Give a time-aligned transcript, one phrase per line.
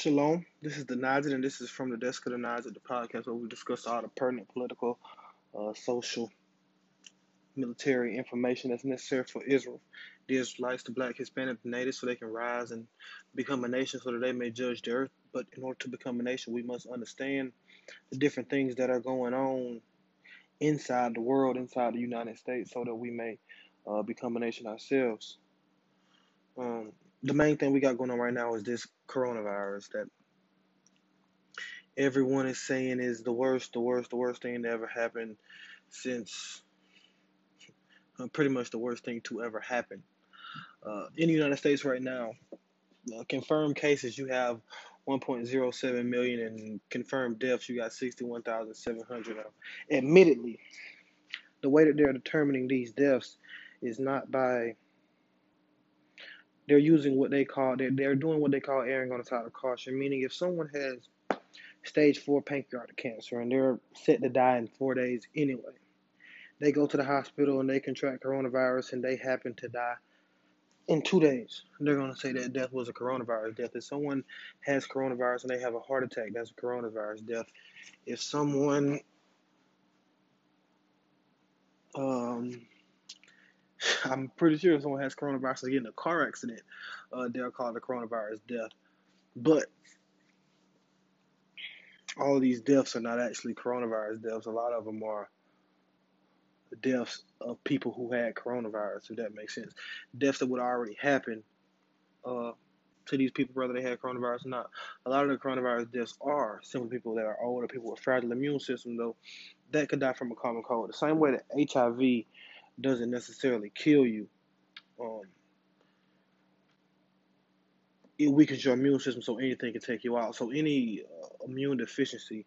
[0.00, 0.46] Shalom.
[0.62, 3.26] This is the Najid, and this is from the desk of the Najid, the podcast
[3.26, 4.98] where we discuss all the pertinent political,
[5.54, 6.30] uh, social,
[7.54, 9.78] military information that's necessary for Israel,
[10.26, 12.86] the Israelites, the Black, Hispanic, the Natives, so they can rise and
[13.34, 15.10] become a nation, so that they may judge the earth.
[15.34, 17.52] But in order to become a nation, we must understand
[18.10, 19.82] the different things that are going on
[20.60, 23.36] inside the world, inside the United States, so that we may
[23.86, 25.36] uh, become a nation ourselves.
[26.56, 26.92] Um,
[27.22, 30.06] the main thing we got going on right now is this coronavirus that
[31.96, 35.36] everyone is saying is the worst, the worst, the worst thing that ever happened
[35.90, 36.62] since
[38.18, 40.02] uh, pretty much the worst thing to ever happen.
[40.84, 42.32] Uh, in the United States right now,
[43.18, 44.60] uh, confirmed cases you have
[45.08, 49.36] 1.07 million, and confirmed deaths you got 61,700.
[49.90, 50.58] Admittedly,
[51.62, 53.36] the way that they're determining these deaths
[53.82, 54.74] is not by
[56.68, 59.44] they're using what they call they're, they're doing what they call erring on the side
[59.44, 61.38] of caution meaning if someone has
[61.84, 65.72] stage four pancreatic cancer and they're set to die in four days anyway
[66.60, 69.94] they go to the hospital and they contract coronavirus and they happen to die
[70.90, 71.62] in two days.
[71.78, 73.70] They're going to say that death was a coronavirus death.
[73.74, 74.24] If someone
[74.66, 77.46] has coronavirus and they have a heart attack that's a coronavirus death.
[78.06, 79.00] If someone
[81.94, 82.60] um,
[84.04, 86.62] I'm pretty sure if someone has coronavirus and get in a car accident,
[87.12, 88.70] uh, they'll call it a coronavirus death.
[89.36, 89.66] But
[92.18, 94.46] all of these deaths are not actually coronavirus deaths.
[94.46, 95.28] A lot of them are
[96.82, 99.72] deaths of people who had coronavirus, if that makes sense.
[100.16, 101.42] Deaths that would already happen
[102.24, 102.52] uh,
[103.06, 104.70] to these people, whether they had coronavirus or not.
[105.06, 108.32] A lot of the coronavirus deaths are simply people that are older, people with fragile
[108.32, 109.16] immune system, though,
[109.72, 110.88] that could die from a common cold.
[110.88, 112.24] The same way that HIV
[112.78, 114.28] doesn't necessarily kill you.
[115.00, 115.22] Um,
[118.18, 120.36] it weakens your immune system, so anything can take you out.
[120.36, 122.44] So any uh, immune deficiency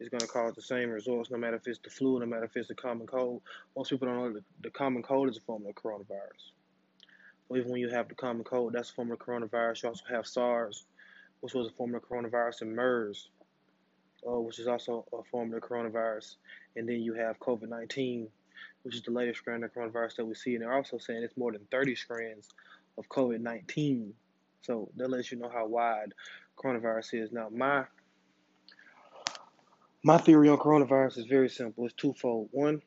[0.00, 2.44] is going to cause the same results, no matter if it's the flu, no matter
[2.44, 3.42] if it's the common cold.
[3.76, 6.52] Most people don't know that the common cold is a form of coronavirus.
[7.48, 9.82] So even when you have the common cold, that's a form of coronavirus.
[9.82, 10.84] You also have SARS,
[11.40, 13.30] which was a form of coronavirus, and MERS,
[14.26, 16.36] uh, which is also a form of the coronavirus.
[16.76, 18.28] And then you have COVID 19,
[18.82, 20.54] which is the latest strand of coronavirus that we see.
[20.54, 22.48] And they're also saying it's more than 30 strands
[22.96, 24.14] of COVID 19.
[24.62, 26.14] So that lets you know how wide
[26.56, 27.32] coronavirus is.
[27.32, 27.84] Now, my
[30.04, 31.84] my theory on coronavirus is very simple.
[31.84, 32.48] It's twofold.
[32.52, 32.82] One,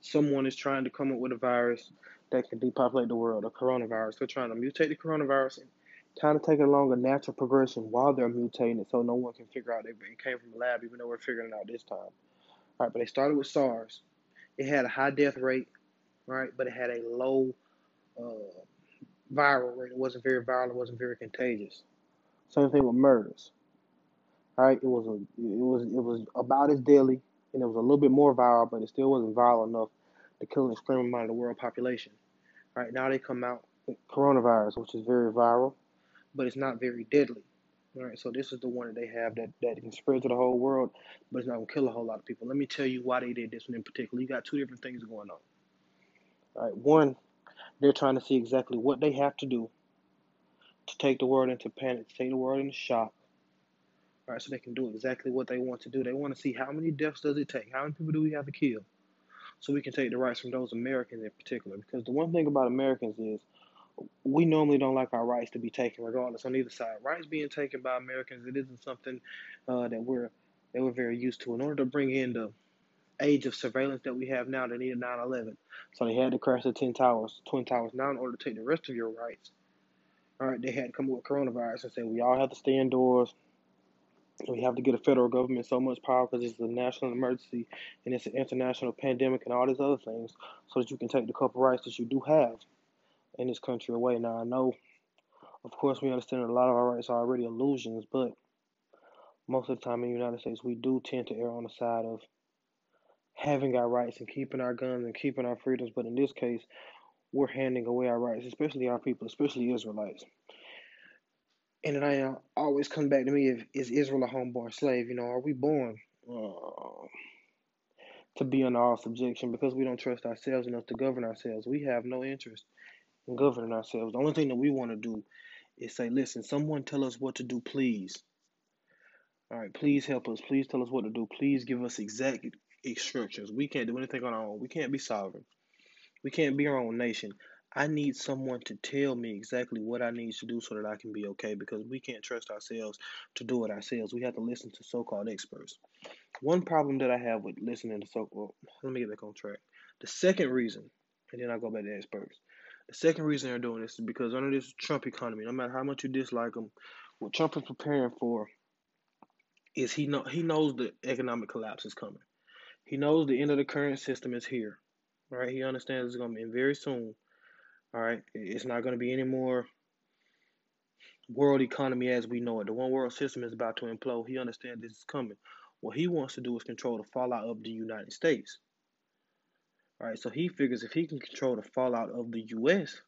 [0.00, 1.90] someone is trying to come up with a virus
[2.30, 4.18] that can depopulate the world, a coronavirus.
[4.18, 5.68] They're trying to mutate the coronavirus and
[6.20, 9.32] kind of take it along a natural progression while they're mutating it so no one
[9.32, 11.82] can figure out it came from a lab, even though we're figuring it out this
[11.82, 12.10] time.
[12.78, 14.02] Right, but they started with SARS.
[14.58, 15.68] It had a high death rate,
[16.26, 16.50] right?
[16.56, 17.54] But it had a low
[18.18, 18.22] uh,
[19.32, 19.92] viral rate.
[19.92, 20.68] It wasn't very viral.
[20.68, 21.82] It wasn't very contagious.
[22.48, 23.50] Same thing with MERS.
[24.58, 27.20] All right, it was a, it was it was about as deadly,
[27.52, 29.88] and it was a little bit more viral, but it still wasn't viral enough
[30.40, 32.12] to kill an extreme amount of the world population.
[32.76, 35.74] All right, now they come out with coronavirus, which is very viral,
[36.34, 37.42] but it's not very deadly.
[37.96, 40.28] All right, so this is the one that they have that, that can spread to
[40.28, 40.90] the whole world,
[41.32, 42.46] but it's not gonna kill a whole lot of people.
[42.46, 44.20] Let me tell you why they did this one in particular.
[44.20, 45.38] You got two different things going on.
[46.56, 47.16] All right, one,
[47.80, 49.70] they're trying to see exactly what they have to do
[50.88, 53.14] to take the world into panic, to take the world into shock.
[54.28, 56.04] All right, so they can do exactly what they want to do.
[56.04, 58.32] They want to see how many deaths does it take, how many people do we
[58.32, 58.80] have to kill,
[59.60, 61.78] so we can take the rights from those Americans in particular.
[61.78, 63.40] Because the one thing about Americans is
[64.24, 66.96] we normally don't like our rights to be taken, regardless on either side.
[67.02, 69.20] Rights being taken by Americans, it isn't something
[69.68, 70.30] uh, that we're
[70.74, 71.54] that we're very used to.
[71.54, 72.52] In order to bring in the
[73.20, 75.56] age of surveillance that we have now, they needed 9/11,
[75.94, 77.92] so they had to crash the Twin Towers, Twin Towers.
[77.94, 79.50] Now, in order to take the rest of your rights,
[80.40, 82.56] all right, they had to come up with coronavirus and say we all have to
[82.56, 83.32] stay indoors.
[84.46, 87.66] We have to get a federal government so much power because it's a national emergency
[88.04, 90.34] and it's an international pandemic and all these other things,
[90.68, 92.56] so that you can take the couple rights that you do have
[93.38, 94.18] in this country away.
[94.18, 94.72] Now I know,
[95.64, 98.32] of course, we understand a lot of our rights are already illusions, but
[99.48, 101.70] most of the time in the United States, we do tend to err on the
[101.70, 102.20] side of
[103.34, 105.90] having our rights and keeping our guns and keeping our freedoms.
[105.94, 106.62] But in this case,
[107.32, 110.24] we're handing away our rights, especially our people, especially Israelites.
[111.84, 115.08] And then I uh, always come back to me: if is Israel a homeborn slave?
[115.08, 115.96] You know, are we born
[116.28, 117.06] uh,
[118.38, 121.66] to be under our subjection because we don't trust ourselves enough to govern ourselves?
[121.66, 122.64] We have no interest
[123.34, 124.12] governing ourselves.
[124.12, 125.24] The only thing that we want to do
[125.78, 128.16] is say, listen, someone tell us what to do, please.
[129.50, 130.40] All right, please help us.
[130.40, 131.28] Please tell us what to do.
[131.38, 132.44] Please give us exact
[132.84, 133.52] instructions.
[133.52, 134.58] We can't do anything on our own.
[134.60, 135.44] We can't be sovereign.
[136.24, 137.32] We can't be our own nation.
[137.74, 140.96] I need someone to tell me exactly what I need to do so that I
[140.96, 142.98] can be okay because we can't trust ourselves
[143.34, 144.14] to do it ourselves.
[144.14, 145.78] We have to listen to so called experts.
[146.40, 149.34] One problem that I have with listening to so well, let me get back on
[149.34, 149.58] track.
[150.00, 150.90] The second reason,
[151.32, 152.38] and then I'll go back to experts.
[152.88, 155.82] The second reason they're doing this is because under this Trump economy, no matter how
[155.82, 156.70] much you dislike him,
[157.18, 158.48] what Trump is preparing for
[159.74, 162.22] is he know he knows the economic collapse is coming.
[162.84, 164.78] He knows the end of the current system is here.
[165.30, 165.50] Right?
[165.50, 167.14] He understands it's gonna be very soon.
[167.92, 168.22] All right.
[168.34, 169.66] It's not gonna be any more
[171.28, 172.66] world economy as we know it.
[172.66, 174.28] The one world system is about to implode.
[174.28, 175.36] He understands this is coming.
[175.80, 178.58] What he wants to do is control the fallout of the United States.
[180.00, 183.00] All right, so he figures if he can control the fallout of the U.S.,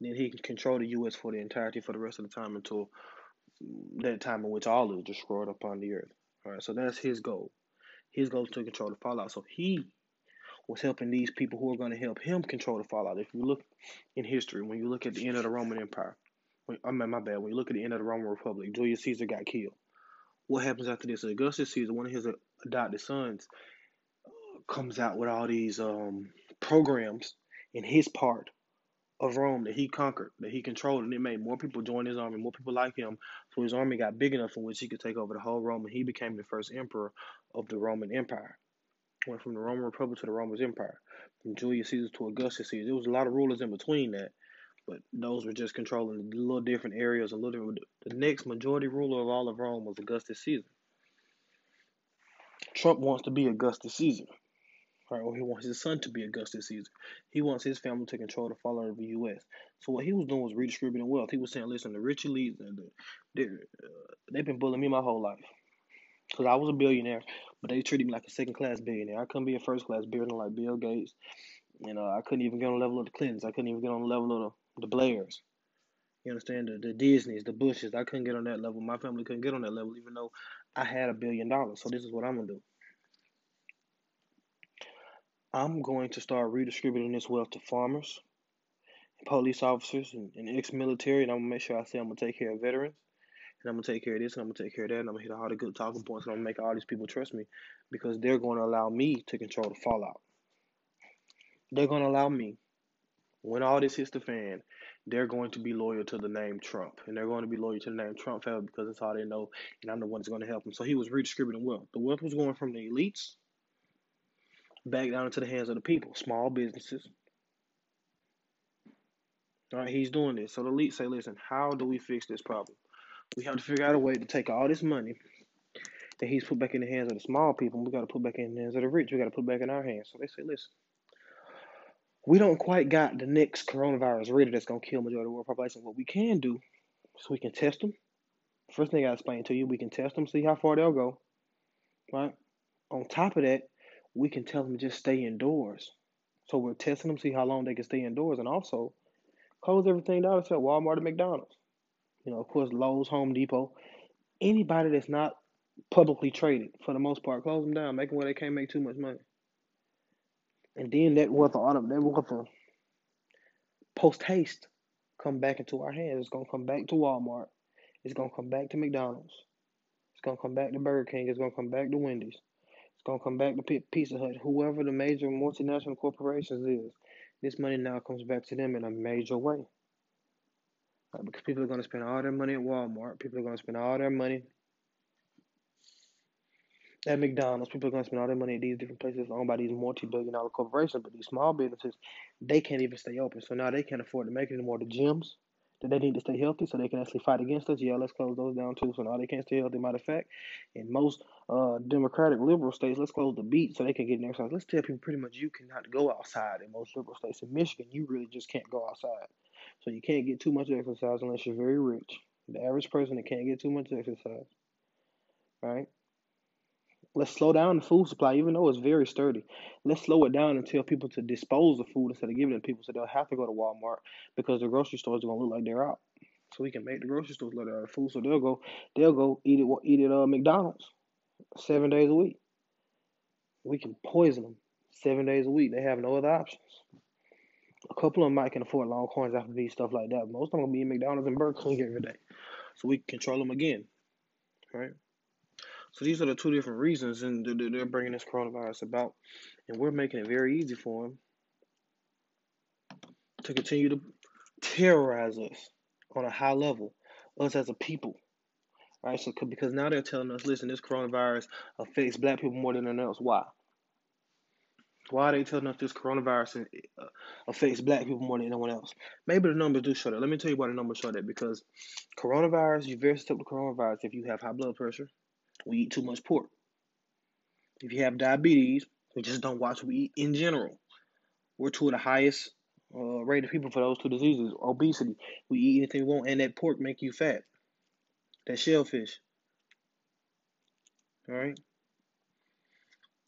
[0.00, 1.14] then he can control the U.S.
[1.14, 2.90] for the entirety for the rest of the time until
[3.98, 6.10] that time in which all is destroyed upon the earth.
[6.44, 7.50] All right, so that's his goal.
[8.10, 9.30] His goal is to control the fallout.
[9.30, 9.86] So he
[10.66, 13.18] was helping these people who are going to help him control the fallout.
[13.18, 13.62] If you look
[14.16, 16.16] in history, when you look at the end of the Roman Empire,
[16.66, 18.74] when, I mean, my bad, when you look at the end of the Roman Republic,
[18.74, 19.74] Julius Caesar got killed.
[20.46, 21.24] What happens after this?
[21.24, 22.26] Augustus Caesar, one of his
[22.64, 23.46] adopted sons,
[24.66, 26.30] comes out with all these um,
[26.60, 27.34] programs
[27.72, 28.50] in his part
[29.20, 32.18] of Rome that he conquered, that he controlled, and it made more people join his
[32.18, 33.18] army, more people like him.
[33.54, 35.84] So his army got big enough in which he could take over the whole Rome,
[35.84, 37.12] and he became the first emperor
[37.54, 38.58] of the Roman Empire.
[39.26, 40.98] Went from the Roman Republic to the Roman Empire,
[41.42, 42.86] from Julius Caesar to Augustus Caesar.
[42.86, 44.32] There was a lot of rulers in between that,
[44.86, 47.32] but those were just controlling a little different areas.
[47.32, 47.72] A little.
[48.04, 50.64] The next majority ruler of all of Rome was Augustus Caesar.
[52.74, 54.24] Trump wants to be Augustus Caesar
[55.10, 55.20] right?
[55.20, 56.90] Or he wants his son to be Augustus Caesar.
[57.30, 59.42] He wants his family to control the fallout of the U.S.
[59.80, 61.30] So what he was doing was redistributing wealth.
[61.30, 62.56] He was saying, "Listen, the rich elites,
[63.34, 63.46] they, uh,
[64.32, 65.38] they've been bullying me my whole life
[66.30, 67.22] because I was a billionaire,
[67.60, 69.20] but they treated me like a second class billionaire.
[69.20, 71.14] I couldn't be a first class billionaire like Bill Gates.
[71.80, 73.44] You know, I couldn't even get on the level of the Clintons.
[73.44, 75.42] I couldn't even get on the level of the, the Blairs.
[76.24, 77.94] You understand the, the Disneys, the Bushes.
[77.94, 78.80] I couldn't get on that level.
[78.80, 80.30] My family couldn't get on that level, even though
[80.74, 81.82] I had a billion dollars.
[81.82, 82.60] So this is what I'm gonna do.
[85.54, 88.18] I'm going to start redistributing this wealth to farmers,
[89.24, 92.36] police officers, and, and ex-military, and I'm gonna make sure I say I'm gonna take
[92.36, 92.96] care of veterans,
[93.62, 95.08] and I'm gonna take care of this, and I'm gonna take care of that, and
[95.08, 97.06] I'm gonna hit all the good talking points, and I'm gonna make all these people
[97.06, 97.44] trust me,
[97.92, 100.20] because they're going to allow me to control the fallout.
[101.70, 102.56] They're going to allow me,
[103.42, 104.60] when all this hits the fan,
[105.06, 107.78] they're going to be loyal to the name Trump, and they're going to be loyal
[107.78, 109.50] to the name Trump because that's all they know,
[109.82, 110.72] and I'm the one that's going to help them.
[110.72, 111.86] So he was redistributing wealth.
[111.92, 113.36] The wealth was going from the elites
[114.86, 117.08] back down into the hands of the people, small businesses.
[119.72, 120.54] All right, he's doing this.
[120.54, 122.76] So the elite say, listen, how do we fix this problem?
[123.36, 125.14] We have to figure out a way to take all this money
[126.20, 127.82] that he's put back in the hands of the small people.
[127.82, 129.10] We got to put back in the hands of the rich.
[129.10, 130.10] We got to put back in our hands.
[130.12, 130.70] So they say, listen,
[132.26, 135.32] we don't quite got the next coronavirus ready that's going to kill majority of the
[135.32, 135.82] world population.
[135.82, 136.60] What we can do
[137.18, 137.92] so we can test them.
[138.72, 141.18] First thing I explain to you, we can test them, see how far they'll go.
[142.12, 142.32] Right?
[142.90, 143.62] On top of that,
[144.14, 145.90] we can tell them just stay indoors.
[146.46, 148.92] So we're testing them, see how long they can stay indoors, and also
[149.62, 151.56] close everything down except Walmart and McDonald's.
[152.24, 153.72] You know, of course, Lowe's, Home Depot,
[154.40, 155.32] anybody that's not
[155.90, 158.70] publicly traded, for the most part, close them down, make them where they can't make
[158.70, 159.18] too much money.
[160.76, 162.46] And then that worth of that worth of
[163.96, 164.66] post haste
[165.22, 166.20] come back into our hands.
[166.20, 167.46] It's gonna come back to Walmart.
[168.04, 169.32] It's gonna come back to McDonald's.
[170.12, 171.28] It's gonna come back to Burger King.
[171.28, 172.36] It's gonna come back to Wendy's
[173.04, 176.92] gonna come back to Pizza Hut, whoever the major multinational corporations is.
[177.42, 179.58] This money now comes back to them in a major way.
[181.12, 183.18] Right, because people are gonna spend all their money at Walmart.
[183.20, 184.42] People are gonna spend all their money
[187.06, 187.70] at McDonald's.
[187.70, 190.32] People are gonna spend all their money at these different places owned by these multi-billion
[190.32, 191.02] dollar corporations.
[191.02, 191.94] But these small businesses,
[192.40, 193.42] they can't even stay open.
[193.42, 194.78] So now they can't afford to make it anymore.
[194.78, 195.26] The gyms,
[195.84, 197.78] that they need to stay healthy so they can actually fight against us.
[197.78, 198.94] Yeah, let's close those down too.
[198.96, 199.78] So now they can't stay healthy.
[199.78, 200.28] Matter of fact,
[200.74, 204.24] in most uh, democratic liberal states, let's close the beach so they can get an
[204.24, 204.50] exercise.
[204.50, 207.42] Let's tell people pretty much you cannot go outside in most liberal states.
[207.42, 209.28] In Michigan, you really just can't go outside.
[209.82, 212.18] So you can't get too much exercise unless you're very rich.
[212.48, 214.46] The average person that can't get too much exercise.
[215.62, 215.86] Right?
[217.16, 219.44] Let's slow down the food supply, even though it's very sturdy.
[219.84, 222.56] Let's slow it down and tell people to dispose of food instead of giving it
[222.56, 223.98] to people so they'll have to go to Walmart
[224.36, 226.00] because the grocery stores are gonna look like they're out.
[226.56, 228.10] So we can make the grocery stores look like food.
[228.10, 228.60] So they'll go
[228.96, 230.84] they'll go eat it eat it uh McDonald's
[231.56, 232.36] seven days a week.
[233.62, 234.56] We can poison them
[234.90, 235.72] seven days a week.
[235.72, 236.62] They have no other options.
[237.90, 240.26] A couple of them might can afford Longhorns, Applebee's, stuff like that.
[240.28, 242.16] Most of them gonna be in McDonald's and Burger King every day.
[242.76, 243.84] So we can control them again.
[244.72, 244.90] Right?
[245.94, 249.14] So these are the two different reasons, and they're bringing this coronavirus about,
[249.68, 251.18] and we're making it very easy for them
[253.44, 254.00] to continue to
[254.60, 255.70] terrorize us
[256.16, 256.92] on a high level,
[257.38, 258.16] us as a people.
[259.04, 259.20] Right?
[259.20, 261.46] So because now they're telling us, listen, this coronavirus
[261.78, 263.18] affects black people more than anyone else.
[263.20, 263.44] Why?
[265.10, 266.64] Why are they telling us this coronavirus
[267.00, 267.04] uh,
[267.46, 268.92] affects black people more than anyone else?
[269.28, 270.20] Maybe the numbers do show that.
[270.20, 271.24] Let me tell you why the numbers show that.
[271.24, 271.62] Because
[272.18, 275.06] coronavirus, you're very susceptible to coronavirus if you have high blood pressure,
[275.64, 276.46] we eat too much pork.
[277.80, 280.78] If you have diabetes, we just don't watch what we eat in general.
[281.58, 282.50] We're two of the highest
[282.94, 284.52] uh, rate of people for those two diseases.
[284.62, 285.16] Obesity,
[285.48, 287.42] we eat anything we want, and that pork make you fat.
[288.46, 289.18] That shellfish.
[291.28, 291.58] All right.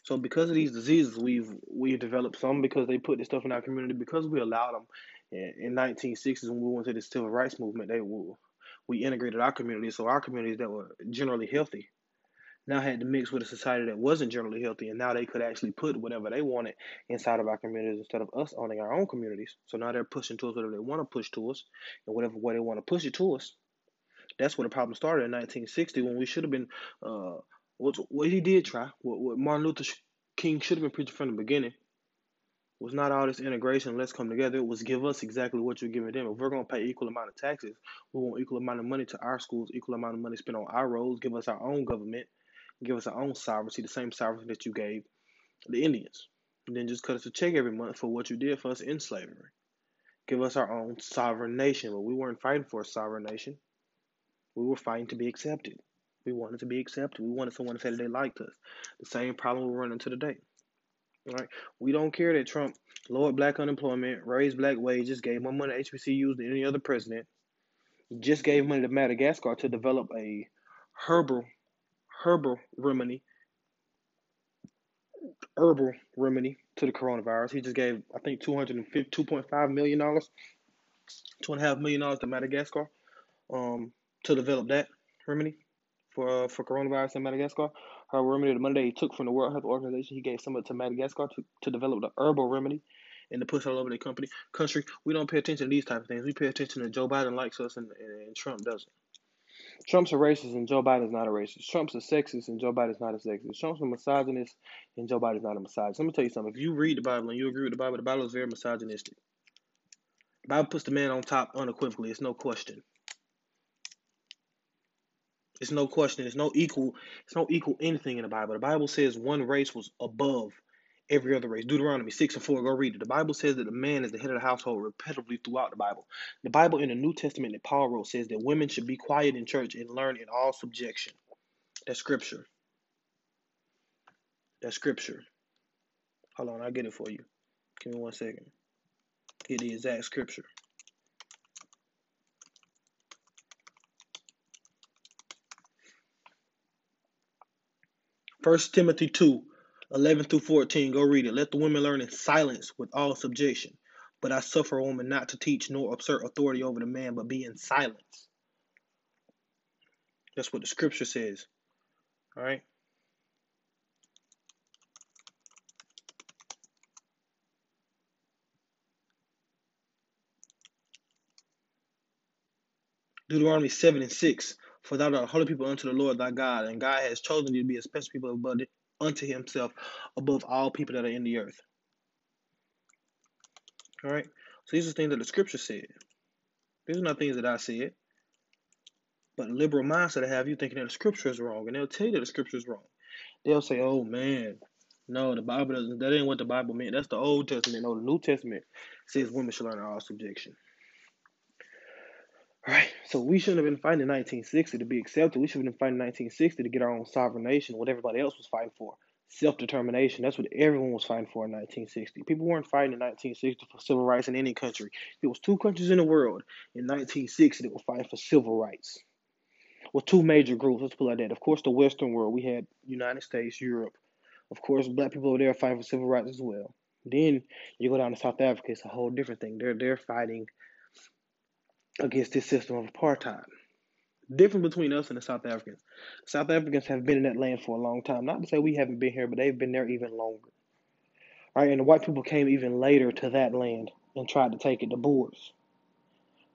[0.02, 3.52] So because of these diseases, we've we've developed some because they put this stuff in
[3.52, 4.86] our community because we allowed them.
[5.32, 8.34] In, in 1960s, when we went to the civil rights movement, they were,
[8.86, 11.88] we integrated our community, so our communities that were generally healthy
[12.66, 15.42] now had to mix with a society that wasn't generally healthy, and now they could
[15.42, 16.74] actually put whatever they wanted
[17.08, 19.54] inside of our communities instead of us owning our own communities.
[19.66, 21.64] So now they're pushing to us whatever they want to push to us,
[22.06, 23.54] and whatever way they want to push it to us.
[24.38, 26.68] That's where the problem started in 1960 when we should have been.
[27.02, 27.36] Uh,
[27.78, 29.84] what he did try, what, what Martin Luther
[30.36, 31.72] King should have been preaching from the beginning,
[32.80, 33.96] was not all this integration.
[33.96, 34.58] Let's come together.
[34.58, 36.26] It was give us exactly what you're giving them.
[36.26, 37.76] If we're gonna pay equal amount of taxes,
[38.12, 40.66] we want equal amount of money to our schools, equal amount of money spent on
[40.68, 41.20] our roads.
[41.20, 42.26] Give us our own government
[42.84, 45.02] give us our own sovereignty, the same sovereignty that you gave
[45.68, 46.28] the Indians.
[46.66, 48.80] And then just cut us a check every month for what you did for us
[48.80, 49.36] in slavery.
[50.26, 51.92] Give us our own sovereign nation.
[51.92, 53.56] But we weren't fighting for a sovereign nation.
[54.56, 55.74] We were fighting to be accepted.
[56.24, 57.22] We wanted to be accepted.
[57.22, 58.52] We wanted someone to say that they liked us.
[58.98, 60.36] The same problem we're running to today.
[61.28, 61.48] All right.
[61.78, 62.74] We don't care that Trump
[63.08, 67.26] lowered black unemployment, raised black wages, gave more money to HBCUs than any other president.
[68.18, 70.48] Just gave money to Madagascar to develop a
[71.06, 71.44] herbal
[72.26, 73.22] herbal remedy,
[75.56, 77.52] herbal remedy to the coronavirus.
[77.52, 80.28] He just gave, I think, two hundred and fifty, two point five million dollars,
[81.42, 82.90] two and a half million dollars to Madagascar,
[83.52, 83.92] um,
[84.24, 84.88] to develop that
[85.28, 85.54] remedy
[86.14, 87.68] for uh, for coronavirus in Madagascar.
[88.10, 90.60] Herbal remedy, the money he took from the World Health Organization, he gave some of
[90.60, 92.80] it to Madagascar to, to develop the herbal remedy
[93.30, 94.84] and to push all over the company country.
[95.04, 96.24] We don't pay attention to these type of things.
[96.24, 98.88] We pay attention to Joe Biden likes us and, and, and Trump doesn't.
[99.88, 101.68] Trump's a racist and Joe Biden's not a racist.
[101.68, 103.58] Trump's a sexist and Joe Biden's not a sexist.
[103.58, 104.56] Trump's a misogynist
[104.96, 106.00] and Joe Biden's not a misogynist.
[106.00, 106.52] Let me tell you something.
[106.54, 108.46] If you read the Bible and you agree with the Bible, the Bible is very
[108.46, 109.14] misogynistic.
[110.42, 112.10] The Bible puts the man on top unequivocally.
[112.10, 112.82] It's no question.
[115.60, 116.26] It's no question.
[116.26, 116.94] It's no equal.
[117.24, 118.54] It's no equal anything in the Bible.
[118.54, 120.52] The Bible says one race was above
[121.10, 121.64] every other race.
[121.64, 122.98] Deuteronomy 6 and 4, go read it.
[122.98, 125.76] The Bible says that the man is the head of the household repetitively throughout the
[125.76, 126.06] Bible.
[126.42, 129.36] The Bible in the New Testament that Paul wrote says that women should be quiet
[129.36, 131.12] in church and learn in all subjection.
[131.86, 132.46] That's scripture.
[134.62, 135.22] That's scripture.
[136.36, 137.24] Hold on, I'll get it for you.
[137.80, 138.46] Give me one second.
[139.48, 140.44] Get the exact scripture.
[148.42, 149.42] First Timothy 2
[149.92, 150.92] 11 through 14.
[150.92, 151.34] Go read it.
[151.34, 153.72] Let the women learn in silence with all subjection.
[154.20, 157.28] But I suffer a woman not to teach nor assert authority over the man, but
[157.28, 158.28] be in silence.
[160.36, 161.46] That's what the scripture says.
[162.36, 162.62] All right.
[173.28, 174.54] Deuteronomy 7 and 6.
[174.82, 177.54] For thou art a holy people unto the Lord thy God, and God has chosen
[177.54, 178.58] you to be a special people above
[179.00, 179.72] unto himself
[180.16, 181.60] above all people that are in the earth.
[184.04, 184.26] All right.
[184.64, 185.86] So these are things that the scripture said.
[186.86, 187.92] These are not things that I said.
[189.36, 192.06] But liberal mindset to have you thinking that the scripture is wrong, and they'll tell
[192.06, 192.82] you that the scripture is wrong.
[193.44, 194.58] They'll say, "Oh man,
[195.08, 195.98] no, the Bible doesn't.
[195.98, 196.92] That ain't what the Bible meant.
[196.92, 197.82] That's the Old Testament.
[197.82, 198.64] No, the New Testament
[199.06, 200.56] says women should learn all subjection."
[202.66, 205.38] All right, so we shouldn't have been fighting in 1960 to be accepted.
[205.38, 208.18] We should have been fighting in 1960 to get our own sovereign nation, what everybody
[208.18, 208.94] else was fighting for.
[209.28, 210.24] Self determination.
[210.24, 212.24] That's what everyone was fighting for in 1960.
[212.26, 214.90] People weren't fighting in 1960 for civil rights in any country.
[215.20, 216.42] There was two countries in the world
[216.74, 218.98] in 1960 that were fighting for civil rights.
[219.92, 220.82] Well, two major groups.
[220.82, 221.32] Let's put it like that.
[221.32, 222.34] Of course, the Western world.
[222.34, 223.92] We had United States, Europe.
[224.50, 226.74] Of course, black people over there fighting for civil rights as well.
[227.04, 227.42] Then
[227.78, 228.72] you go down to South Africa.
[228.72, 229.58] It's a whole different thing.
[229.58, 230.46] They're they're fighting
[232.00, 233.44] against this system of apartheid.
[234.34, 235.80] Different between us and the South Africans.
[236.26, 238.24] South Africans have been in that land for a long time.
[238.24, 240.48] Not to say we haven't been here, but they've been there even longer.
[241.54, 244.82] Right, and the white people came even later to that land and tried to take
[244.82, 245.52] it, the Boers.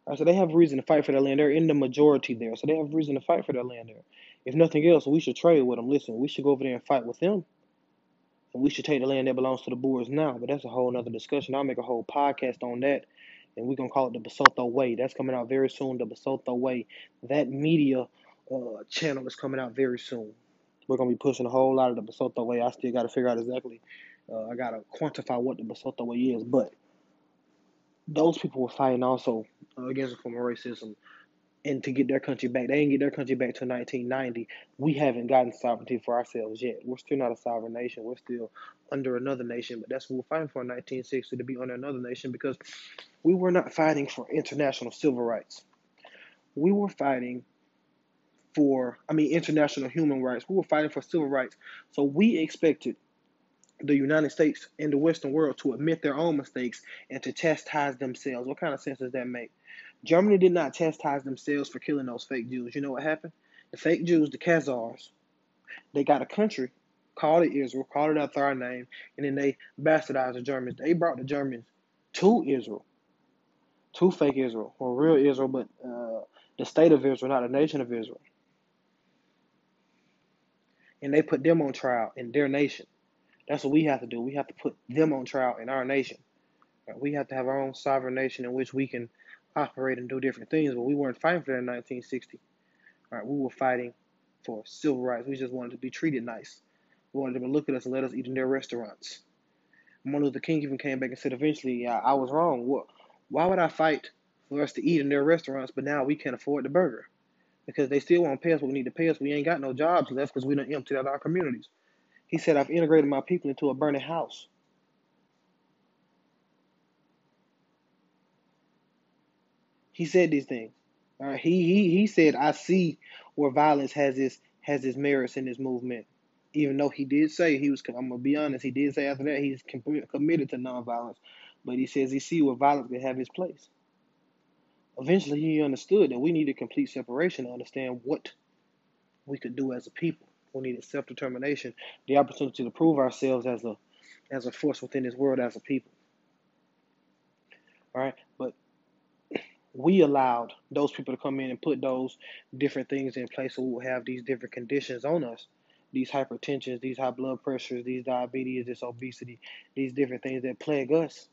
[0.05, 1.39] Right, so they have reason to fight for their land.
[1.39, 4.03] They're in the majority there, so they have reason to fight for their land there.
[4.45, 5.89] If nothing else, we should trade with them.
[5.89, 7.45] Listen, we should go over there and fight with them.
[8.53, 10.38] And we should take the land that belongs to the Boers now.
[10.38, 11.55] But that's a whole other discussion.
[11.55, 13.05] I'll make a whole podcast on that
[13.58, 14.96] and we're gonna call it the Basotho Way.
[14.96, 15.98] That's coming out very soon.
[15.98, 16.88] The Basotho Way.
[17.24, 18.08] That media
[18.51, 20.34] uh, channel is coming out very soon.
[20.88, 22.62] We're gonna be pushing a whole lot of the Basotho Way.
[22.62, 23.81] I still got to figure out exactly.
[24.31, 26.74] Uh, I gotta quantify what the Basotho Way is, but
[28.08, 29.46] those people were fighting also
[29.77, 30.96] uh, against of racism
[31.63, 32.68] and to get their country back.
[32.68, 34.48] They didn't get their country back till 1990.
[34.77, 36.80] We haven't gotten sovereignty for ourselves yet.
[36.84, 38.03] We're still not a sovereign nation.
[38.03, 38.51] We're still
[38.91, 42.00] under another nation, but that's what we're fighting for in 1960 to be under another
[42.00, 42.58] nation because
[43.24, 45.63] we were not fighting for international civil rights.
[46.56, 47.44] We were fighting
[48.56, 50.46] for, I mean, international human rights.
[50.50, 51.56] We were fighting for civil rights.
[51.91, 52.96] So we expected
[53.84, 57.98] the United States and the Western world to admit their own mistakes and to chastise
[57.98, 58.48] themselves.
[58.48, 59.51] What kind of sense does that make?
[60.03, 62.75] Germany did not chastise themselves for killing those fake Jews.
[62.75, 63.34] You know what happened?
[63.72, 65.10] The fake Jews, the Khazars,
[65.93, 66.72] they got a country,
[67.15, 70.77] called it Israel, called it after our name, and then they bastardized the Germans.
[70.77, 71.65] They brought the Germans
[72.13, 72.86] to Israel,
[73.93, 76.22] to fake Israel, or real Israel, but uh,
[76.58, 78.22] the state of Israel, not the nation of Israel.
[81.01, 82.86] And they put them on trial in their nation.
[83.48, 84.22] That's what we have to do.
[84.22, 86.17] We have to put them on trial in our nation.
[86.96, 89.10] We have to have our own sovereign nation in which we can
[89.55, 92.39] operate and do different things, but we weren't fighting for that in 1960.
[93.12, 93.93] All right, we were fighting
[94.46, 95.27] for civil rights.
[95.27, 96.62] We just wanted to be treated nice.
[97.13, 99.20] We wanted them to look at us and let us eat in their restaurants.
[100.03, 102.65] Martin Luther King even came back and said, eventually, I, I was wrong.
[102.65, 102.86] What,
[103.29, 104.10] why would I fight
[104.50, 107.08] for us to eat in their restaurants, but now we can't afford the burger?
[107.65, 109.20] Because they still won't pay us what we need to pay us.
[109.20, 111.67] We ain't got no jobs left because we done emptied out our communities.
[112.27, 114.48] He said, I've integrated my people into a burning house.
[119.91, 120.71] He said these things.
[121.19, 121.39] All right.
[121.39, 123.00] He he he said, I see
[123.36, 126.05] where violence has its has its merits in this movement.
[126.53, 129.24] Even though he did say he was, I'm gonna be honest, he did say after
[129.25, 131.15] that he's committed to nonviolence,
[131.63, 133.69] but he says he see where violence can have its place.
[134.98, 138.31] Eventually, he understood that we needed complete separation to understand what
[139.25, 140.27] we could do as a people.
[140.54, 141.73] We needed self determination,
[142.08, 143.77] the opportunity to prove ourselves as a
[144.30, 145.91] as a force within this world as a people.
[147.95, 148.54] All right, but
[149.73, 152.17] we allowed those people to come in and put those
[152.57, 155.47] different things in place so we will have these different conditions on us.
[155.93, 159.39] These hypertensions these high blood pressures these diabetes this obesity
[159.75, 161.27] these different things that plague us.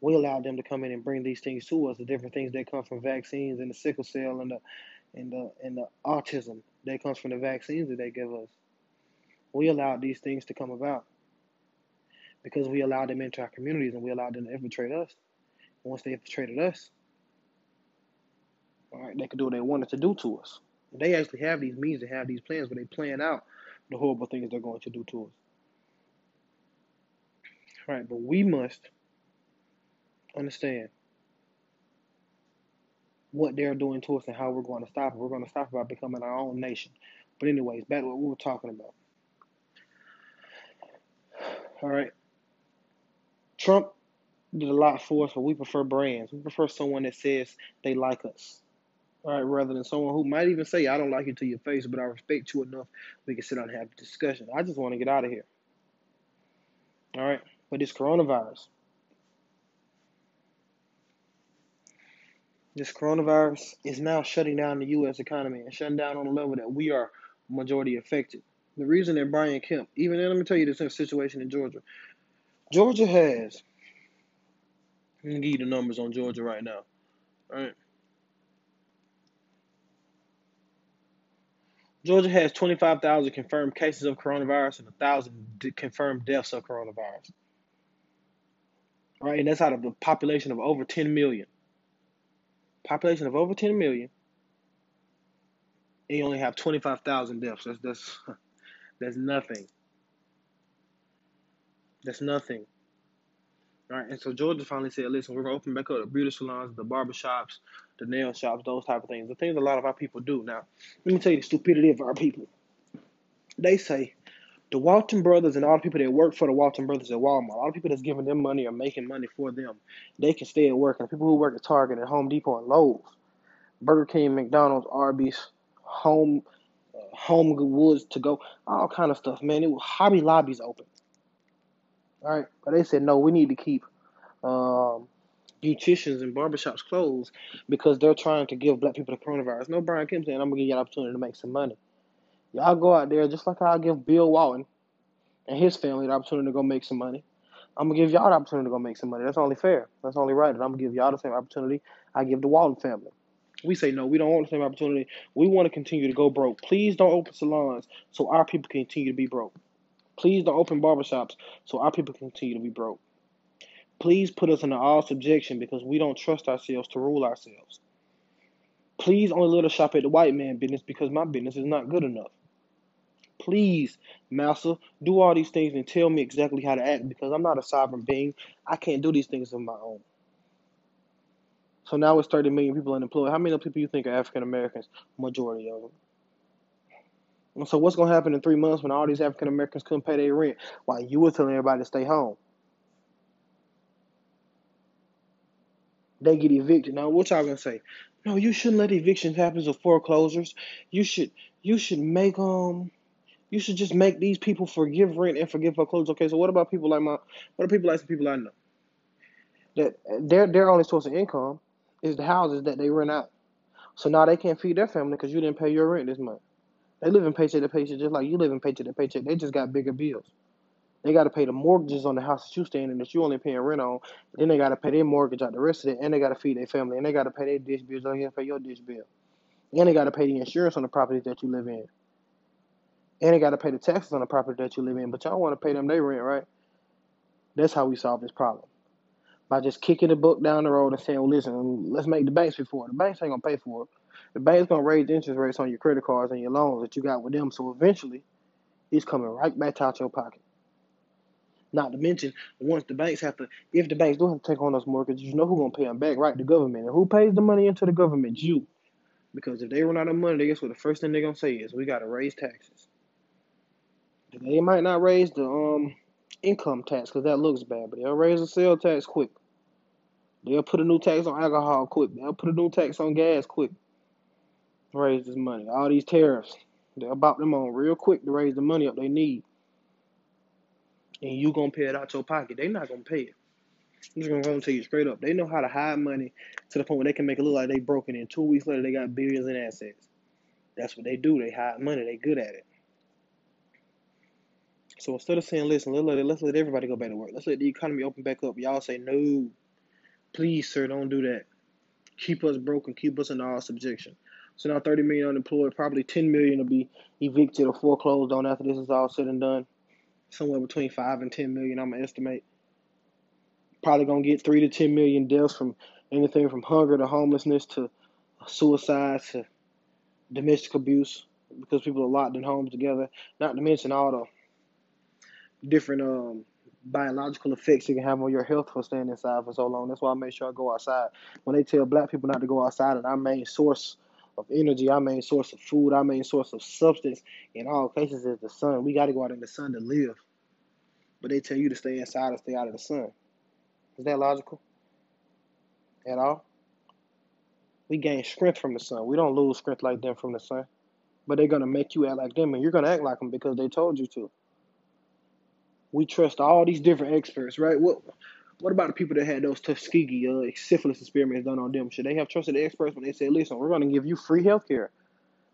[0.00, 2.52] We allowed them to come in and bring these things to us the different things
[2.52, 4.58] that come from vaccines and the sickle cell and the
[5.14, 8.48] and the and the autism that comes from the vaccines that they give us.
[9.52, 11.04] We allowed these things to come about
[12.42, 15.10] because we allowed them into our communities and we allowed them to infiltrate us.
[15.82, 16.90] Once they infiltrated us
[18.96, 20.58] all right, they could do what they wanted to do to us.
[20.92, 23.44] They actually have these means and have these plans, but they plan out
[23.90, 25.30] the horrible things they're going to do to us.
[27.88, 28.88] All right, but we must
[30.36, 30.88] understand
[33.32, 35.18] what they're doing to us and how we're going to stop it.
[35.18, 36.92] We're going to stop it by becoming our own nation.
[37.38, 38.94] But anyways, back to what we were talking about.
[41.82, 42.10] All right.
[43.58, 43.88] Trump
[44.56, 46.32] did a lot for us, but we prefer brands.
[46.32, 47.54] We prefer someone that says
[47.84, 48.62] they like us.
[49.26, 51.84] Right, rather than someone who might even say, I don't like you to your face,
[51.84, 52.86] but I respect you enough,
[53.26, 54.46] we can sit down and have a discussion.
[54.56, 55.44] I just want to get out of here.
[57.16, 58.68] All right, but this coronavirus,
[62.76, 65.18] this coronavirus is now shutting down the U.S.
[65.18, 67.10] economy and shutting down on a level that we are
[67.50, 68.42] majority affected.
[68.76, 71.80] The reason that Brian Kemp, even let me tell you this situation in Georgia.
[72.72, 73.60] Georgia has,
[75.24, 76.84] let me give you the numbers on Georgia right now.
[77.52, 77.74] All right.
[82.06, 87.32] Georgia has 25,000 confirmed cases of coronavirus and 1,000 confirmed deaths of coronavirus.
[89.20, 91.46] Right, and that's out of a population of over 10 million.
[92.86, 94.08] Population of over 10 million,
[96.08, 97.64] and you only have 25,000 deaths.
[97.64, 98.18] That's that's
[99.00, 99.66] that's nothing.
[102.04, 102.66] That's nothing.
[103.90, 106.30] All right, and so Georgia finally said, "Listen, we're gonna open back up the beauty
[106.30, 107.58] salons, the barber shops,
[107.98, 109.28] the nail shops, those type of things.
[109.28, 110.42] The things a lot of our people do.
[110.44, 110.62] Now,
[111.04, 112.46] let me tell you the stupidity of our people.
[113.58, 114.14] They say
[114.70, 117.50] the Walton brothers and all the people that work for the Walton brothers at Walmart,
[117.50, 119.76] all the people that's giving them money or making money for them,
[120.18, 120.98] they can stay at work.
[120.98, 123.02] And people who work at Target and Home Depot and Lowe's,
[123.80, 125.38] Burger King, McDonald's, Arby's,
[125.82, 126.42] Home,
[126.94, 129.62] uh, Home Woods to go, all kind of stuff, man.
[129.62, 130.86] It was Hobby Lobby's open.
[132.22, 133.84] All right, but they said no, we need to keep
[134.42, 135.06] um,
[135.62, 137.32] beauticians and barbershops closed
[137.68, 139.68] because they're trying to give black people the coronavirus.
[139.68, 141.76] No, Brian Kemp saying, I'm going to give you an opportunity to make some money.
[142.52, 144.64] Y'all go out there just like I'll give Bill Walton
[145.46, 147.22] and his family the opportunity to go make some money.
[147.76, 149.24] I'm gonna give y'all the opportunity to go make some money.
[149.24, 149.88] That's only fair.
[150.02, 150.54] That's only right.
[150.54, 151.82] And I'm gonna give y'all the same opportunity
[152.14, 153.10] I give the Walton family.
[153.64, 155.06] We say no, we don't want the same opportunity.
[155.34, 156.62] We want to continue to go broke.
[156.62, 159.54] Please don't open salons so our people continue to be broke.
[160.16, 163.00] Please don't open barbershops so our people continue to be broke.
[163.98, 167.80] Please put us under all subjection because we don't trust ourselves to rule ourselves.
[168.98, 171.88] Please only let us shop at the white man business because my business is not
[171.88, 172.30] good enough.
[173.38, 173.98] Please,
[174.30, 177.58] Massa, do all these things and tell me exactly how to act because I'm not
[177.58, 178.34] a sovereign being.
[178.66, 180.00] I can't do these things on my own.
[181.84, 183.30] So now it's 30 million people unemployed.
[183.30, 184.88] How many people you think are African Americans?
[185.18, 185.90] Majority of them.
[187.54, 190.16] And so what's to happen in three months when all these African Americans couldn't pay
[190.16, 192.36] their rent while you were telling everybody to stay home?
[196.20, 196.94] They get evicted.
[196.94, 197.82] Now what y'all gonna say?
[198.24, 200.54] No, you shouldn't let evictions happen to foreclosures.
[200.90, 201.30] You should
[201.62, 202.90] you should make um
[203.50, 206.10] you should just make these people forgive rent and forgive foreclosures.
[206.10, 207.16] Okay, so what about people like my
[207.56, 208.50] what are people like some people I know?
[209.76, 211.60] That their their only source of income
[212.02, 213.30] is the houses that they rent out.
[213.94, 216.40] So now they can't feed their family because you didn't pay your rent this month.
[217.00, 219.24] They live in paycheck to paycheck just like you live in paycheck to paycheck.
[219.24, 220.24] They just got bigger bills.
[221.04, 223.22] They got to pay the mortgages on the house that you staying in that you
[223.22, 224.00] only paying rent on.
[224.34, 226.30] Then they got to pay their mortgage out the rest of it, and they got
[226.30, 228.02] to feed their family, and they got to pay their dish bills.
[228.02, 229.04] Don't even pay your dish bill,
[229.72, 231.86] and they got to pay the insurance on the property that you live in,
[233.22, 235.10] and they got to pay the taxes on the property that you live in.
[235.10, 236.44] But y'all want to pay them their rent, right?
[237.54, 238.64] That's how we solve this problem
[239.48, 242.30] by just kicking the book down the road and saying, well, listen, let's make the
[242.30, 242.88] banks pay for it.
[242.88, 243.88] The banks ain't to pay for it.
[244.34, 247.02] The bank's to raise interest rates on your credit cards and your loans that you
[247.02, 247.50] got with them.
[247.50, 248.22] So eventually,
[248.90, 250.40] it's coming right back out your pocket.
[251.76, 254.62] Not to mention, once the banks have to, if the banks do have to take
[254.62, 256.34] on those mortgages, you know who's going to pay them back, right?
[256.34, 256.86] The government.
[256.86, 258.42] And who pays the money into the government?
[258.42, 258.66] You.
[259.34, 261.38] Because if they run out of money, guess what the first thing they're going to
[261.38, 262.88] say is, we got to raise taxes.
[264.32, 265.94] They might not raise the um
[266.42, 269.30] income tax because that looks bad, but they'll raise the sales tax quick.
[270.44, 272.14] They'll put a new tax on alcohol quick.
[272.14, 273.70] They'll put a new tax on gas quick.
[274.94, 275.68] Raise this money.
[275.68, 276.56] All these tariffs,
[276.96, 279.42] they'll bop them on real quick to raise the money up they need.
[281.22, 282.56] And you gonna pay it out your pocket.
[282.56, 283.34] They not gonna pay it.
[284.14, 285.20] I'm just gonna tell you straight up.
[285.20, 286.32] They know how to hide money
[286.70, 288.26] to the point where they can make it look like they broken in.
[288.26, 290.08] Two weeks later, they got billions in assets.
[290.76, 291.38] That's what they do.
[291.38, 292.04] They hide money.
[292.04, 292.66] They good at it.
[294.98, 297.30] So instead of saying, listen, let's let, let's let everybody go back to work.
[297.32, 298.58] Let's let the economy open back up.
[298.58, 299.48] Y'all say, no,
[300.32, 301.44] please, sir, don't do that.
[302.18, 302.94] Keep us broken.
[302.94, 304.16] Keep us in all subjection.
[304.56, 306.88] So now 30 million unemployed, probably 10 million will be
[307.20, 309.66] evicted or foreclosed on after this is all said and done.
[310.36, 312.44] Somewhere between 5 and 10 million, I'm to estimate.
[313.82, 315.74] Probably to get 3 to 10 million deaths from
[316.12, 317.88] anything from hunger to homelessness to
[318.46, 319.44] suicide to
[320.30, 321.24] domestic abuse
[321.58, 323.08] because people are locked in homes together.
[323.40, 324.28] Not to mention all
[325.62, 326.44] the different um,
[326.84, 329.88] biological effects it can have on your health for staying inside for so long.
[329.88, 331.08] That's why I make sure I go outside.
[331.44, 333.96] When they tell black people not to go outside, and our main source
[334.38, 337.22] of energy, our main source of food, our main source of substance
[337.54, 338.84] in all cases is the sun.
[338.84, 340.16] We got to go out in the sun to live.
[341.20, 343.10] But they tell you to stay inside and stay out of the sun.
[343.98, 344.60] Is that logical?
[346.06, 346.44] At all?
[347.88, 349.06] We gain strength from the sun.
[349.06, 350.66] We don't lose strength like them from the sun.
[351.26, 353.18] But they're going to make you act like them, and you're going to act like
[353.18, 354.30] them because they told you to
[355.92, 357.80] we trust all these different experts, right?
[357.80, 357.98] What
[358.60, 361.90] what about the people that had those Tuskegee uh, syphilis experiments done on them?
[361.90, 364.16] Should they have trusted the experts when they said, "Listen, we're going to give you
[364.16, 364.90] free health care"?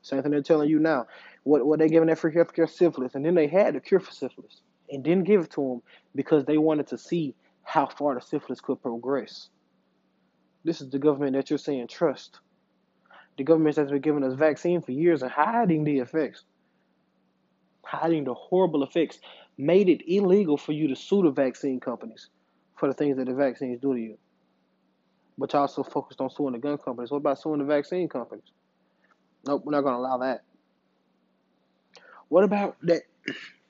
[0.03, 1.07] Same thing they're telling you now.
[1.45, 4.01] What what they giving that free health care syphilis, and then they had the cure
[4.01, 4.61] for syphilis
[4.93, 5.83] and didn't give it to them
[6.15, 9.49] because they wanted to see how far the syphilis could progress.
[10.65, 12.39] This is the government that you're saying trust.
[13.39, 16.45] The government has been giving us vaccine for years and hiding the effects,
[17.85, 19.19] hiding the horrible effects
[19.59, 22.29] made it illegal for you to sue the vaccine companies
[22.77, 24.19] for the things that the vaccines do to you.
[25.39, 27.11] But y'all so focused on suing the gun companies.
[27.11, 28.45] What about suing the vaccine companies?
[29.47, 30.43] Nope, we're not going to allow that.
[32.29, 33.03] What about that?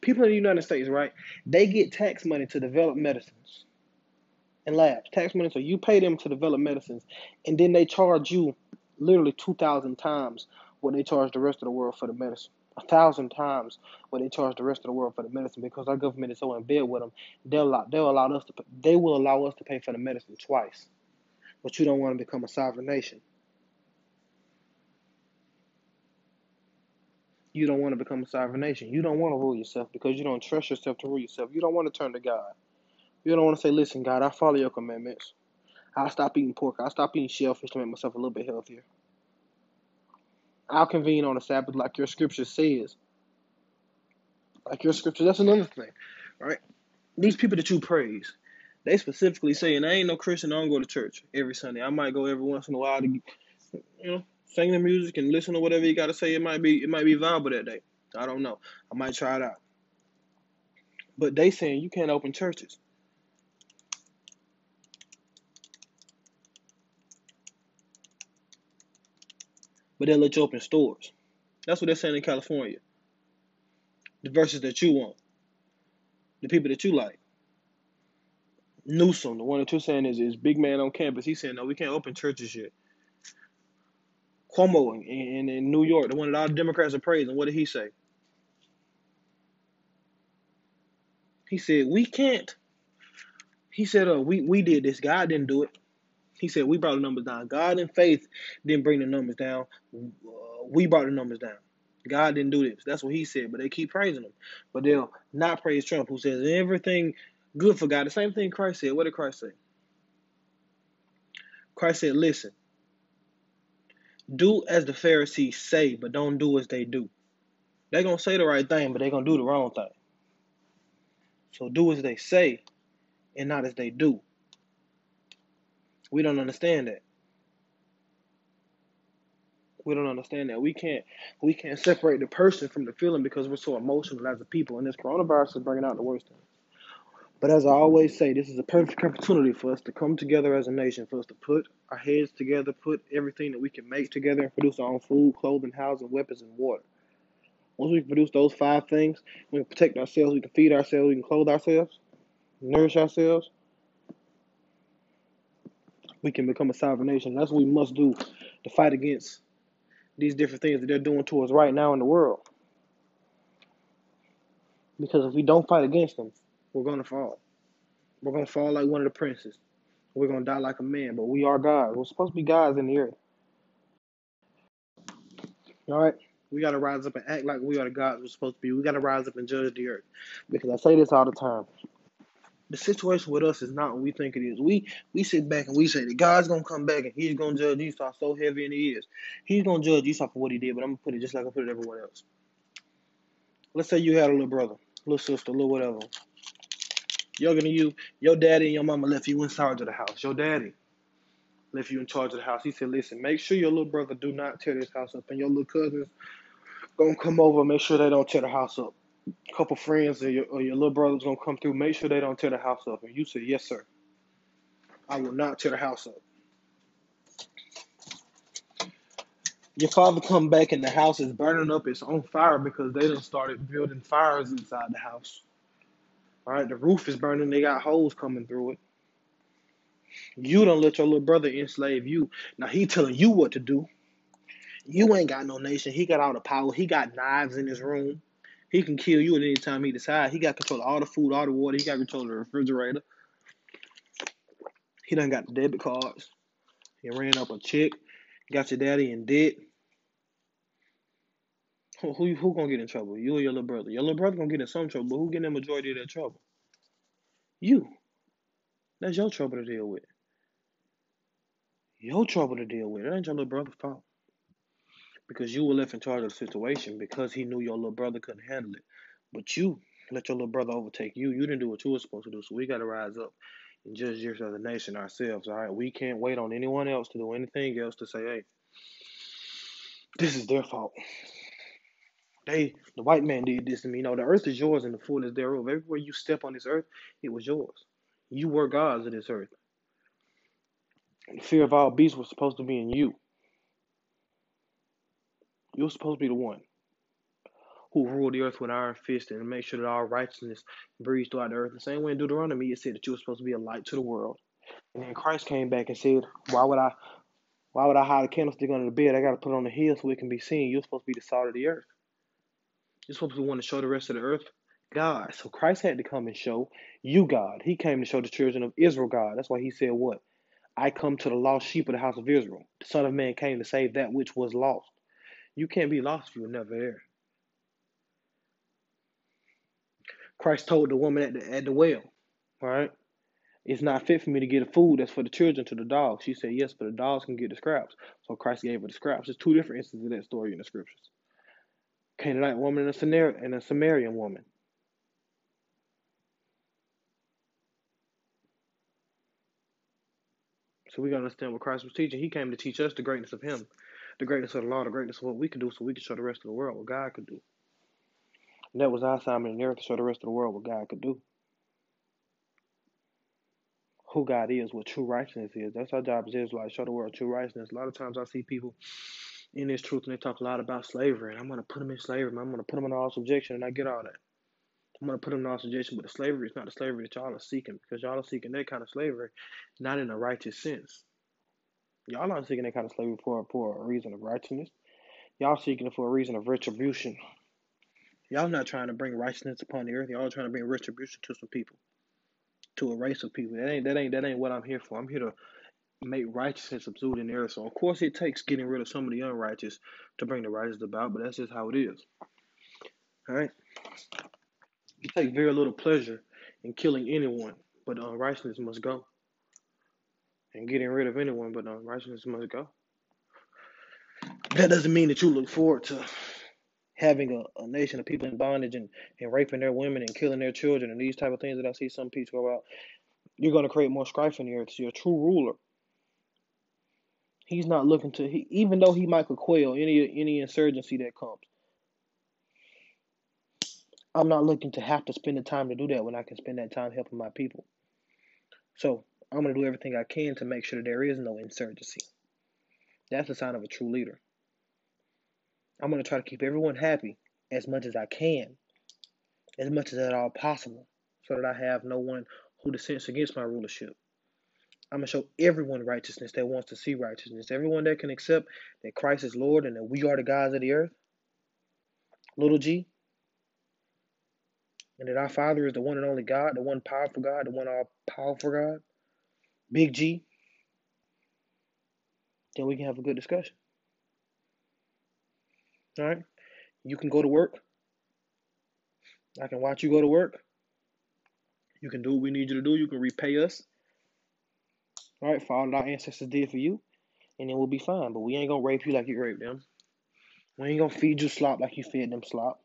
[0.02, 1.12] People in the United States, right?
[1.46, 3.64] They get tax money to develop medicines
[4.66, 5.08] and labs.
[5.12, 7.06] Tax money, so you pay them to develop medicines,
[7.46, 8.54] and then they charge you
[8.98, 10.46] literally 2,000 times
[10.80, 13.78] what they charge the rest of the world for the medicine a thousand times
[14.10, 16.38] what they charge the rest of the world for the medicine because our government is
[16.38, 17.12] so in bed with them.
[17.44, 20.36] They'll allow, they'll allow us to they will allow us to pay for the medicine
[20.44, 20.86] twice,
[21.62, 23.20] but you don't want to become a sovereign nation.
[27.52, 28.88] You don't want to become a sovereign nation.
[28.88, 31.50] You don't want to rule yourself because you don't trust yourself to rule yourself.
[31.52, 32.52] You don't want to turn to God.
[33.24, 35.34] You don't want to say, "Listen, God, I follow your commandments.
[35.96, 36.76] I'll stop eating pork.
[36.80, 38.84] I'll stop eating shellfish to make myself a little bit healthier."
[40.70, 42.96] I'll convene on the Sabbath like your scripture says.
[44.68, 45.90] Like your scripture, that's another thing,
[46.40, 46.58] right?
[47.18, 48.32] These people that you praise,
[48.84, 51.82] They specifically saying, I ain't no Christian, I don't go to church every Sunday.
[51.82, 53.22] I might go every once in a while to, you
[54.04, 56.34] know, sing the music and listen to whatever you got to say.
[56.34, 57.80] It might be, it might be viable that day.
[58.16, 58.58] I don't know.
[58.92, 59.60] I might try it out.
[61.16, 62.78] But they saying you can't open churches.
[69.98, 71.12] But they'll let you open stores.
[71.66, 72.78] That's what they're saying in California.
[74.22, 75.16] The verses that you want.
[76.42, 77.18] The people that you like.
[78.84, 81.24] Newsom, the one that you're saying is, is big man on campus.
[81.24, 82.72] He's saying, no, we can't open churches yet.
[84.56, 87.46] Cuomo in, in, in New York, the one that all the Democrats are praising, what
[87.46, 87.88] did he say?
[91.48, 92.54] He said, we can't.
[93.70, 95.00] He said, uh, we, we did this.
[95.00, 95.70] God didn't do it.
[96.38, 97.46] He said, we brought the numbers down.
[97.46, 98.26] God and faith
[98.66, 99.66] didn't bring the numbers down.
[99.94, 100.00] Uh,
[100.68, 101.56] we brought the numbers down.
[102.08, 102.82] God didn't do this.
[102.84, 104.32] That's what he said, but they keep praising him.
[104.72, 107.14] But they'll not praise Trump, who says everything
[107.56, 108.06] good for God.
[108.06, 108.92] The same thing Christ said.
[108.92, 109.52] What did Christ say?
[111.74, 112.50] Christ said, listen,
[114.34, 117.08] do as the Pharisees say, but don't do as they do.
[117.90, 119.90] They're going to say the right thing, but they're going to do the wrong thing.
[121.52, 122.62] So do as they say
[123.36, 124.20] and not as they do.
[126.10, 127.02] We don't understand that.
[129.84, 130.62] We don't understand that.
[130.62, 131.04] We can't
[131.42, 134.78] we can't separate the person from the feeling because we're so emotional as a people,
[134.78, 136.41] and this coronavirus is bringing out the worst things.
[137.42, 140.54] But as I always say, this is a perfect opportunity for us to come together
[140.54, 143.88] as a nation, for us to put our heads together, put everything that we can
[143.88, 146.84] make together, and produce our own food, clothing, housing, weapons, and water.
[147.76, 151.14] Once we produce those five things, we can protect ourselves, we can feed ourselves, we
[151.14, 151.98] can clothe ourselves,
[152.60, 153.50] nourish ourselves.
[156.22, 157.34] We can become a sovereign nation.
[157.34, 159.40] That's what we must do to fight against
[160.16, 162.38] these different things that they're doing to us right now in the world.
[165.00, 166.30] Because if we don't fight against them,
[166.72, 167.38] we're to fall.
[168.22, 169.58] We're to fall like one of the princes.
[170.14, 171.96] We're to die like a man, but we are God.
[171.96, 173.14] We're supposed to be gods in the earth.
[175.88, 176.14] All right?
[176.50, 178.60] We got to rise up and act like we are the gods we're supposed to
[178.60, 178.72] be.
[178.72, 180.04] We got to rise up and judge the earth.
[180.50, 181.64] Because I say this all the time.
[182.68, 184.58] The situation with us is not what we think it is.
[184.58, 187.54] We we sit back and we say that God's gonna come back and He's gonna
[187.54, 189.06] judge Esau so heavy, and He is.
[189.44, 191.46] He's gonna judge Esau for what he did, but I'm gonna put it just like
[191.46, 192.24] I put it everyone else.
[193.74, 195.98] Let's say you had a little brother, little sister, little whatever,
[197.42, 197.94] younger than you.
[198.20, 200.22] Your daddy and your mama left you in charge of the house.
[200.22, 200.74] Your daddy
[201.72, 202.62] left you in charge of the house.
[202.64, 205.38] He said, "Listen, make sure your little brother do not tear this house up, and
[205.38, 206.08] your little cousins
[206.98, 207.64] gonna come over.
[207.64, 208.94] Make sure they don't tear the house up."
[209.28, 211.74] A couple friends or your, or your little brother's gonna come through.
[211.74, 213.04] Make sure they don't tear the house up.
[213.04, 213.84] And you said, "Yes, sir.
[215.08, 216.14] I will not tear the house up."
[219.76, 221.88] Your father come back and the house is burning up.
[221.88, 225.42] It's on fire because they done started building fires inside the house.
[226.46, 227.50] All right, the roof is burning.
[227.50, 228.78] They got holes coming through it.
[230.36, 232.30] You don't let your little brother enslave you.
[232.58, 233.86] Now he telling you what to do.
[234.84, 235.92] You ain't got no nation.
[235.92, 236.72] He got all the power.
[236.72, 238.20] He got knives in his room.
[238.70, 240.32] He can kill you at any time he decides.
[240.32, 241.76] He got control of all the food, all the water.
[241.78, 243.02] He got control of the refrigerator.
[245.04, 246.30] He done got the debit cards.
[247.02, 247.92] He ran up a check.
[248.50, 249.54] Got your daddy in debt.
[252.02, 253.16] Who, who gonna get in trouble?
[253.16, 253.90] You or your little brother?
[253.90, 256.08] Your little brother gonna get in some trouble, but who getting the majority of that
[256.08, 256.40] trouble?
[257.60, 257.86] You.
[259.00, 260.02] That's your trouble to deal with.
[262.00, 263.04] Your trouble to deal with.
[263.04, 264.02] It ain't your little brother's fault.
[265.28, 268.18] Because you were left in charge of the situation because he knew your little brother
[268.18, 268.82] couldn't handle it.
[269.32, 271.30] But you let your little brother overtake you.
[271.30, 272.42] You didn't do what you were supposed to do.
[272.42, 273.32] So we got to rise up
[273.86, 275.46] and judge this as a nation ourselves.
[275.46, 275.72] All right.
[275.72, 278.42] We can't wait on anyone else to do anything else to say, hey,
[280.18, 280.92] this is their fault.
[282.46, 284.02] They, the white man did this to me.
[284.02, 285.68] No, the earth is yours and the fullness thereof.
[285.68, 286.86] Everywhere you step on this earth,
[287.22, 287.84] it was yours.
[288.30, 289.50] You were gods of this earth.
[291.32, 293.14] The fear of all beasts was supposed to be in you.
[295.76, 296.60] You were supposed to be the one
[297.92, 300.62] who ruled the earth with iron fist and make sure that all righteousness
[301.00, 301.72] breathes throughout the earth.
[301.74, 303.84] The same way in Deuteronomy it said that you were supposed to be a light
[303.86, 304.38] to the world.
[304.94, 306.92] And then Christ came back and said, Why would I
[307.72, 309.14] why would I hide a candlestick under the bed?
[309.14, 310.70] I gotta put it on the hill so it can be seen.
[310.70, 311.84] You're supposed to be the salt of the earth.
[313.06, 314.44] You're supposed to want to show the rest of the earth
[314.94, 315.34] God.
[315.34, 316.68] So Christ had to come and show
[317.02, 317.62] you God.
[317.64, 319.34] He came to show the children of Israel God.
[319.36, 320.20] That's why he said what?
[320.76, 322.62] I come to the lost sheep of the house of Israel.
[322.80, 324.88] The Son of Man came to save that which was lost.
[325.54, 327.02] You can't be lost if you're never there.
[330.38, 332.02] Christ told the woman at the at the well,
[332.60, 332.90] right?
[333.64, 335.84] it's not fit for me to get the food that's for the children to the
[335.84, 336.24] dogs.
[336.24, 337.94] She said yes, but the dogs can get the scraps.
[338.26, 339.28] So Christ gave her the scraps.
[339.28, 341.11] There's two different instances of that story in the scriptures.
[342.22, 344.44] Canaanite woman and a Samaritan and a Samaritan woman.
[350.90, 352.20] So we gotta understand what Christ was teaching.
[352.20, 353.66] He came to teach us the greatness of Him,
[354.18, 356.02] the greatness of the law, the greatness of what we can do, so we can
[356.02, 357.40] show the rest of the world what God could do.
[358.72, 360.54] And that was our assignment in the earth to show the rest of the world
[360.54, 361.20] what God could do.
[364.12, 365.72] Who God is, what true righteousness is.
[365.74, 367.70] That's our job as Israelites, show the world true righteousness.
[367.72, 368.74] A lot of times I see people
[369.54, 371.90] in this truth and they talk a lot about slavery, and I'm gonna put them
[371.90, 374.16] in slavery, I'm gonna put them in all subjection, and I get all that.
[375.00, 377.14] I'm gonna put them in all subjection, but the slavery is not the slavery that
[377.14, 379.28] y'all are seeking, because y'all are seeking that kind of slavery,
[379.80, 381.04] not in a righteous sense.
[382.08, 384.68] Y'all aren't seeking that kind of slavery for for a reason of righteousness.
[385.38, 387.16] Y'all seeking it for a reason of retribution.
[388.30, 390.08] Y'all not trying to bring righteousness upon the earth.
[390.08, 391.76] Y'all trying to bring retribution to some people,
[392.76, 393.56] to a race of people.
[393.56, 394.98] That ain't that ain't that ain't what I'm here for.
[394.98, 395.32] I'm here to
[396.04, 397.52] make righteousness absolute in the earth.
[397.52, 399.78] So of course it takes getting rid of some of the unrighteous
[400.18, 402.02] to bring the righteous about, but that's just how it is.
[403.28, 403.50] All right.
[405.00, 406.22] You take very little pleasure
[406.64, 407.54] in killing anyone,
[407.86, 409.04] but unrighteousness must go.
[410.54, 412.68] And getting rid of anyone, but unrighteousness must go.
[414.54, 416.04] That doesn't mean that you look forward to
[416.94, 418.88] having a, a nation of people in bondage and,
[419.20, 421.72] and raping their women and killing their children and these type of things that I
[421.72, 422.64] see some people about,
[423.36, 424.70] you're going to create more strife in the earth.
[424.70, 425.54] So you're a true ruler.
[427.46, 431.40] He's not looking to, he, even though he might quail any any insurgency that comes.
[434.14, 436.36] I'm not looking to have to spend the time to do that when I can
[436.36, 437.64] spend that time helping my people.
[438.76, 442.02] So I'm to do everything I can to make sure that there is no insurgency.
[443.10, 444.20] That's a sign of a true leader.
[445.82, 447.16] I'm to try to keep everyone happy
[447.50, 448.56] as much as I can,
[449.58, 450.86] as much as at all possible,
[451.24, 452.24] so that I have no one
[452.62, 453.96] who dissents against my rulership.
[454.92, 457.50] I'm going to show everyone righteousness that wants to see righteousness.
[457.50, 458.46] Everyone that can accept
[458.82, 460.90] that Christ is Lord and that we are the gods of the earth.
[462.36, 462.86] Little g.
[464.98, 467.50] And that our Father is the one and only God, the one powerful God, the
[467.50, 468.80] one all powerful God.
[469.72, 470.22] Big G.
[472.54, 473.54] Then we can have a good discussion.
[475.98, 476.22] All right.
[476.84, 477.58] You can go to work.
[479.42, 480.38] I can watch you go to work.
[481.80, 482.76] You can do what we need you to do.
[482.76, 483.62] You can repay us.
[485.22, 486.80] Right, that our ancestors did for you.
[487.38, 488.12] And then we'll be fine.
[488.12, 489.62] But we ain't to rape you like you raped them.
[490.58, 492.60] We ain't to feed you slop like you fed them slop.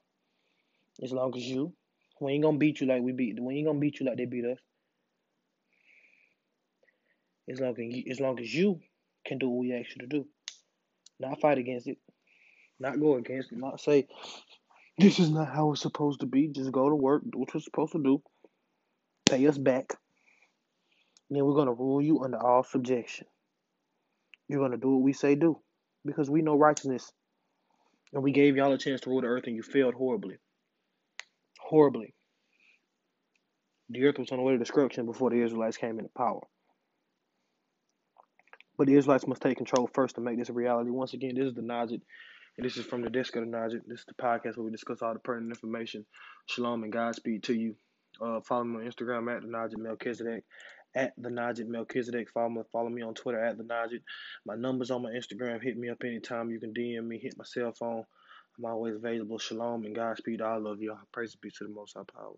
[1.04, 1.74] As long as you.
[2.20, 4.26] We ain't to beat you like we beat We ain't to beat you like they
[4.26, 4.58] beat us.
[7.50, 8.80] As long as, you, as long as you
[9.26, 10.26] can do what we ask you to do.
[11.20, 11.98] Not fight against it.
[12.80, 13.60] Not go against it.
[13.60, 14.08] Not say,
[14.98, 16.48] this is not how it's supposed to be.
[16.48, 18.22] Just go to work, do what you're supposed to do,
[19.30, 19.94] pay us back.
[21.30, 23.28] Then we're going to rule you under all subjection.
[24.48, 25.60] You're going to do what we say do
[26.06, 27.12] because we know righteousness.
[28.14, 30.38] And we gave y'all a chance to rule the earth and you failed horribly.
[31.60, 32.14] Horribly.
[33.90, 36.42] The earth was on the way to destruction before the Israelites came into power.
[38.78, 40.92] But the Israelites must take control first to make this a reality.
[40.92, 42.02] Once again, this is the Najid
[42.58, 43.82] and this is from the desk of the Najid.
[43.86, 46.06] This is the podcast where we discuss all the pertinent information.
[46.48, 47.76] Shalom and Godspeed to you.
[48.20, 50.44] Uh, follow me on Instagram at the Najid Melchizedek.
[50.98, 52.30] At the Najit Melchizedek.
[52.32, 54.02] Follow me, follow me on Twitter at the Najit.
[54.48, 55.64] My number's on my Instagram.
[55.64, 56.52] Hit me up anytime.
[56.52, 57.20] You can DM me.
[57.20, 58.06] Hit my cell phone.
[58.60, 59.40] I'm always available.
[59.40, 61.00] Shalom and Godspeed all of y'all.
[61.14, 62.38] Praise be to the Most High Power.